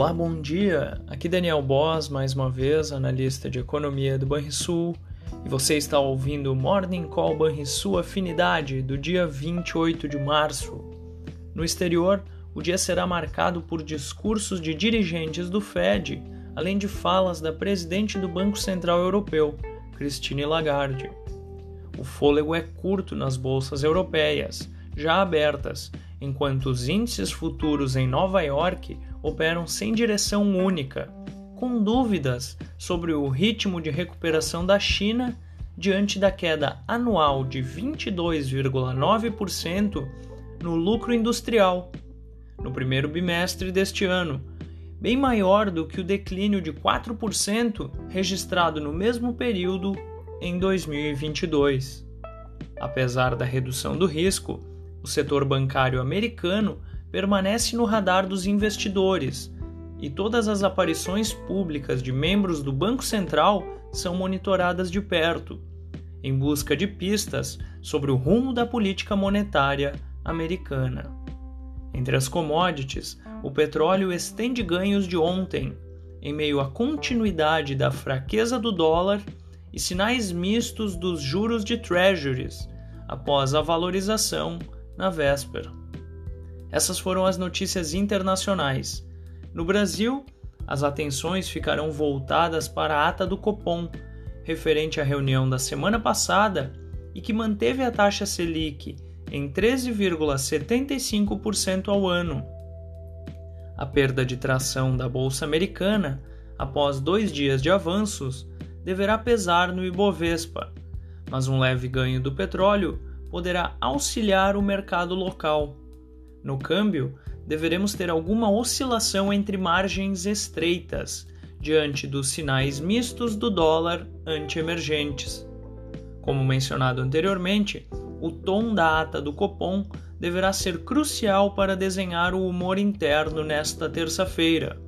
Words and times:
Olá, 0.00 0.14
bom 0.14 0.40
dia. 0.40 0.98
Aqui 1.08 1.28
Daniel 1.28 1.60
Boss, 1.60 2.08
mais 2.08 2.32
uma 2.32 2.48
vez, 2.48 2.90
analista 2.90 3.50
de 3.50 3.58
economia 3.58 4.16
do 4.16 4.24
Banrisul, 4.24 4.96
e 5.44 5.48
você 5.50 5.76
está 5.76 5.98
ouvindo 5.98 6.50
o 6.50 6.56
Morning 6.56 7.02
Call 7.02 7.36
Banrisul 7.36 7.98
Afinidade 7.98 8.80
do 8.80 8.96
dia 8.96 9.26
28 9.26 10.08
de 10.08 10.18
março. 10.18 10.82
No 11.54 11.62
exterior, 11.62 12.24
o 12.54 12.62
dia 12.62 12.78
será 12.78 13.06
marcado 13.06 13.60
por 13.60 13.82
discursos 13.82 14.58
de 14.58 14.72
dirigentes 14.72 15.50
do 15.50 15.60
Fed, 15.60 16.22
além 16.56 16.78
de 16.78 16.88
falas 16.88 17.38
da 17.38 17.52
presidente 17.52 18.18
do 18.18 18.26
Banco 18.26 18.58
Central 18.58 19.00
Europeu, 19.00 19.54
Christine 19.98 20.46
Lagarde. 20.46 21.10
O 21.98 22.04
fôlego 22.04 22.54
é 22.54 22.62
curto 22.62 23.14
nas 23.14 23.36
bolsas 23.36 23.82
europeias, 23.82 24.66
já 24.96 25.20
abertas, 25.20 25.92
enquanto 26.20 26.66
os 26.66 26.88
índices 26.88 27.32
futuros 27.32 27.96
em 27.96 28.06
Nova 28.06 28.42
York 28.42 28.96
operam 29.22 29.66
sem 29.66 29.92
direção 29.92 30.56
única, 30.56 31.12
com 31.56 31.82
dúvidas 31.82 32.56
sobre 32.76 33.12
o 33.12 33.28
ritmo 33.28 33.80
de 33.80 33.90
recuperação 33.90 34.66
da 34.66 34.78
China 34.78 35.36
diante 35.76 36.18
da 36.18 36.30
queda 36.30 36.78
anual 36.86 37.44
de 37.44 37.62
22,9% 37.62 40.06
no 40.62 40.74
lucro 40.74 41.14
industrial 41.14 41.90
no 42.62 42.70
primeiro 42.70 43.08
bimestre 43.08 43.72
deste 43.72 44.04
ano, 44.04 44.42
bem 45.00 45.16
maior 45.16 45.70
do 45.70 45.86
que 45.86 46.00
o 46.00 46.04
declínio 46.04 46.60
de 46.60 46.72
4% 46.72 47.90
registrado 48.10 48.80
no 48.80 48.92
mesmo 48.92 49.32
período 49.32 49.96
em 50.40 50.58
2022. 50.58 52.06
Apesar 52.78 53.34
da 53.34 53.44
redução 53.44 53.96
do 53.96 54.06
risco, 54.06 54.60
o 55.02 55.06
setor 55.06 55.44
bancário 55.44 56.00
americano 56.00 56.80
permanece 57.10 57.76
no 57.76 57.84
radar 57.84 58.26
dos 58.26 58.46
investidores 58.46 59.52
e 60.00 60.08
todas 60.08 60.48
as 60.48 60.62
aparições 60.62 61.32
públicas 61.32 62.02
de 62.02 62.12
membros 62.12 62.62
do 62.62 62.72
Banco 62.72 63.04
Central 63.04 63.64
são 63.92 64.14
monitoradas 64.14 64.90
de 64.90 65.00
perto, 65.00 65.60
em 66.22 66.36
busca 66.38 66.76
de 66.76 66.86
pistas 66.86 67.58
sobre 67.82 68.10
o 68.10 68.16
rumo 68.16 68.52
da 68.52 68.64
política 68.64 69.14
monetária 69.14 69.94
americana. 70.24 71.10
Entre 71.92 72.16
as 72.16 72.28
commodities, 72.28 73.20
o 73.42 73.50
petróleo 73.50 74.12
estende 74.12 74.62
ganhos 74.62 75.06
de 75.06 75.16
ontem, 75.16 75.76
em 76.22 76.32
meio 76.32 76.60
à 76.60 76.70
continuidade 76.70 77.74
da 77.74 77.90
fraqueza 77.90 78.58
do 78.58 78.70
dólar 78.70 79.20
e 79.72 79.80
sinais 79.80 80.30
mistos 80.30 80.94
dos 80.96 81.20
juros 81.20 81.64
de 81.64 81.76
treasuries 81.78 82.68
após 83.08 83.54
a 83.54 83.60
valorização 83.60 84.58
na 85.00 85.08
véspera. 85.08 85.72
Essas 86.70 86.98
foram 86.98 87.24
as 87.24 87.38
notícias 87.38 87.94
internacionais. 87.94 89.02
No 89.54 89.64
Brasil, 89.64 90.26
as 90.66 90.82
atenções 90.82 91.48
ficarão 91.48 91.90
voltadas 91.90 92.68
para 92.68 92.96
a 92.96 93.08
ata 93.08 93.26
do 93.26 93.38
Copom, 93.38 93.88
referente 94.44 95.00
à 95.00 95.04
reunião 95.04 95.48
da 95.48 95.58
semana 95.58 95.98
passada 95.98 96.74
e 97.14 97.22
que 97.22 97.32
manteve 97.32 97.82
a 97.82 97.90
taxa 97.90 98.26
Selic 98.26 98.96
em 99.32 99.50
13,75% 99.50 101.88
ao 101.88 102.06
ano. 102.06 102.44
A 103.76 103.86
perda 103.86 104.24
de 104.24 104.36
tração 104.36 104.96
da 104.96 105.08
Bolsa 105.08 105.44
Americana, 105.46 106.22
após 106.58 107.00
dois 107.00 107.32
dias 107.32 107.62
de 107.62 107.70
avanços, 107.70 108.46
deverá 108.84 109.16
pesar 109.16 109.72
no 109.72 109.82
Ibovespa, 109.84 110.74
mas 111.30 111.48
um 111.48 111.58
leve 111.58 111.88
ganho 111.88 112.20
do 112.20 112.32
petróleo 112.32 113.09
poderá 113.30 113.76
auxiliar 113.80 114.56
o 114.56 114.62
mercado 114.62 115.14
local. 115.14 115.76
No 116.42 116.58
câmbio, 116.58 117.14
deveremos 117.46 117.94
ter 117.94 118.10
alguma 118.10 118.50
oscilação 118.50 119.32
entre 119.32 119.56
margens 119.56 120.26
estreitas, 120.26 121.26
diante 121.60 122.06
dos 122.06 122.28
sinais 122.28 122.80
mistos 122.80 123.36
do 123.36 123.50
dólar 123.50 124.06
ante-emergentes. 124.26 125.46
Como 126.22 126.44
mencionado 126.44 127.02
anteriormente, 127.02 127.86
o 128.20 128.30
tom 128.30 128.74
da 128.74 129.00
ata 129.00 129.20
do 129.20 129.32
Copom 129.32 129.84
deverá 130.18 130.52
ser 130.52 130.84
crucial 130.84 131.54
para 131.54 131.76
desenhar 131.76 132.34
o 132.34 132.46
humor 132.46 132.78
interno 132.78 133.42
nesta 133.42 133.88
terça-feira, 133.88 134.78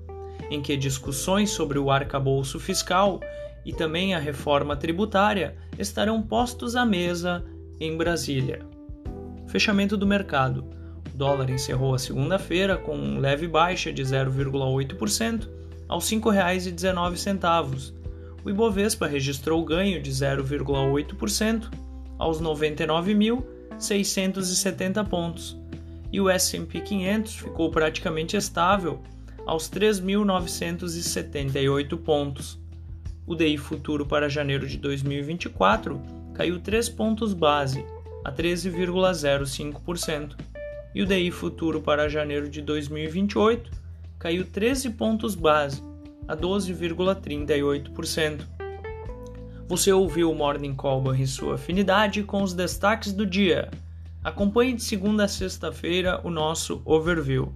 em 0.51 0.61
que 0.61 0.77
discussões 0.77 1.51
sobre 1.51 1.79
o 1.79 1.91
arcabouço 1.91 2.61
fiscal 2.61 3.21
e 3.65 3.73
também 3.73 4.15
a 4.15 4.19
reforma 4.19 4.77
tributária 4.77 5.57
estarão 5.79 6.21
postos 6.21 6.77
à 6.77 6.85
mesa 6.85 7.45
em 7.83 7.97
Brasília. 7.97 8.61
Fechamento 9.49 9.97
do 9.97 10.07
mercado. 10.07 10.65
O 11.13 11.17
dólar 11.17 11.51
encerrou 11.51 11.97
a 11.97 11.99
segunda-feira 11.99 12.77
com 12.77 13.19
leve 13.19 13.49
baixa 13.49 13.93
de 13.93 14.03
0,8% 14.03 15.49
aos 15.89 16.09
R$ 16.09 16.19
5,19. 16.19 17.93
O 18.45 18.51
Ibovespa 18.51 19.09
registrou 19.09 19.65
ganho 19.65 20.01
de 20.01 20.13
0,8% 20.13 21.69
aos 22.19 22.41
99.670 22.41 25.09
pontos, 25.09 25.59
e 26.13 26.21
o 26.21 26.31
S&P 26.31 26.81
500 26.81 27.35
ficou 27.35 27.69
praticamente 27.69 28.37
estável 28.37 29.03
aos 29.45 29.69
3.978 29.69 31.99
pontos. 31.99 32.61
O 33.27 33.35
DI 33.35 33.59
futuro 33.59 34.07
para 34.07 34.29
janeiro 34.29 34.69
de 34.69 34.79
2024 34.79 36.22
caiu 36.35 36.61
3 36.61 36.89
pontos 36.91 37.35
base, 37.35 37.85
a 38.25 38.33
13,05%, 38.33 40.37
e 40.95 41.03
o 41.03 41.07
DI 41.07 41.31
futuro 41.31 41.81
para 41.81 42.09
janeiro 42.09 42.49
de 42.49 42.61
2028 42.61 43.71
caiu 44.19 44.45
13 44.45 44.91
pontos 44.91 45.35
base, 45.35 45.83
a 46.29 46.37
12,38%. 46.37 48.43
Você 49.69 49.93
ouviu 49.93 50.31
o 50.31 50.35
Morning 50.35 50.75
Call 50.75 51.15
e 51.15 51.27
sua 51.27 51.55
afinidade 51.55 52.23
com 52.23 52.43
os 52.43 52.53
destaques 52.53 53.13
do 53.13 53.27
dia. 53.27 53.71
Acompanhe 54.23 54.75
de 54.75 54.83
segunda 54.83 55.25
a 55.25 55.29
sexta-feira 55.29 56.21
o 56.23 56.31
nosso 56.31 56.83
overview. 56.85 57.53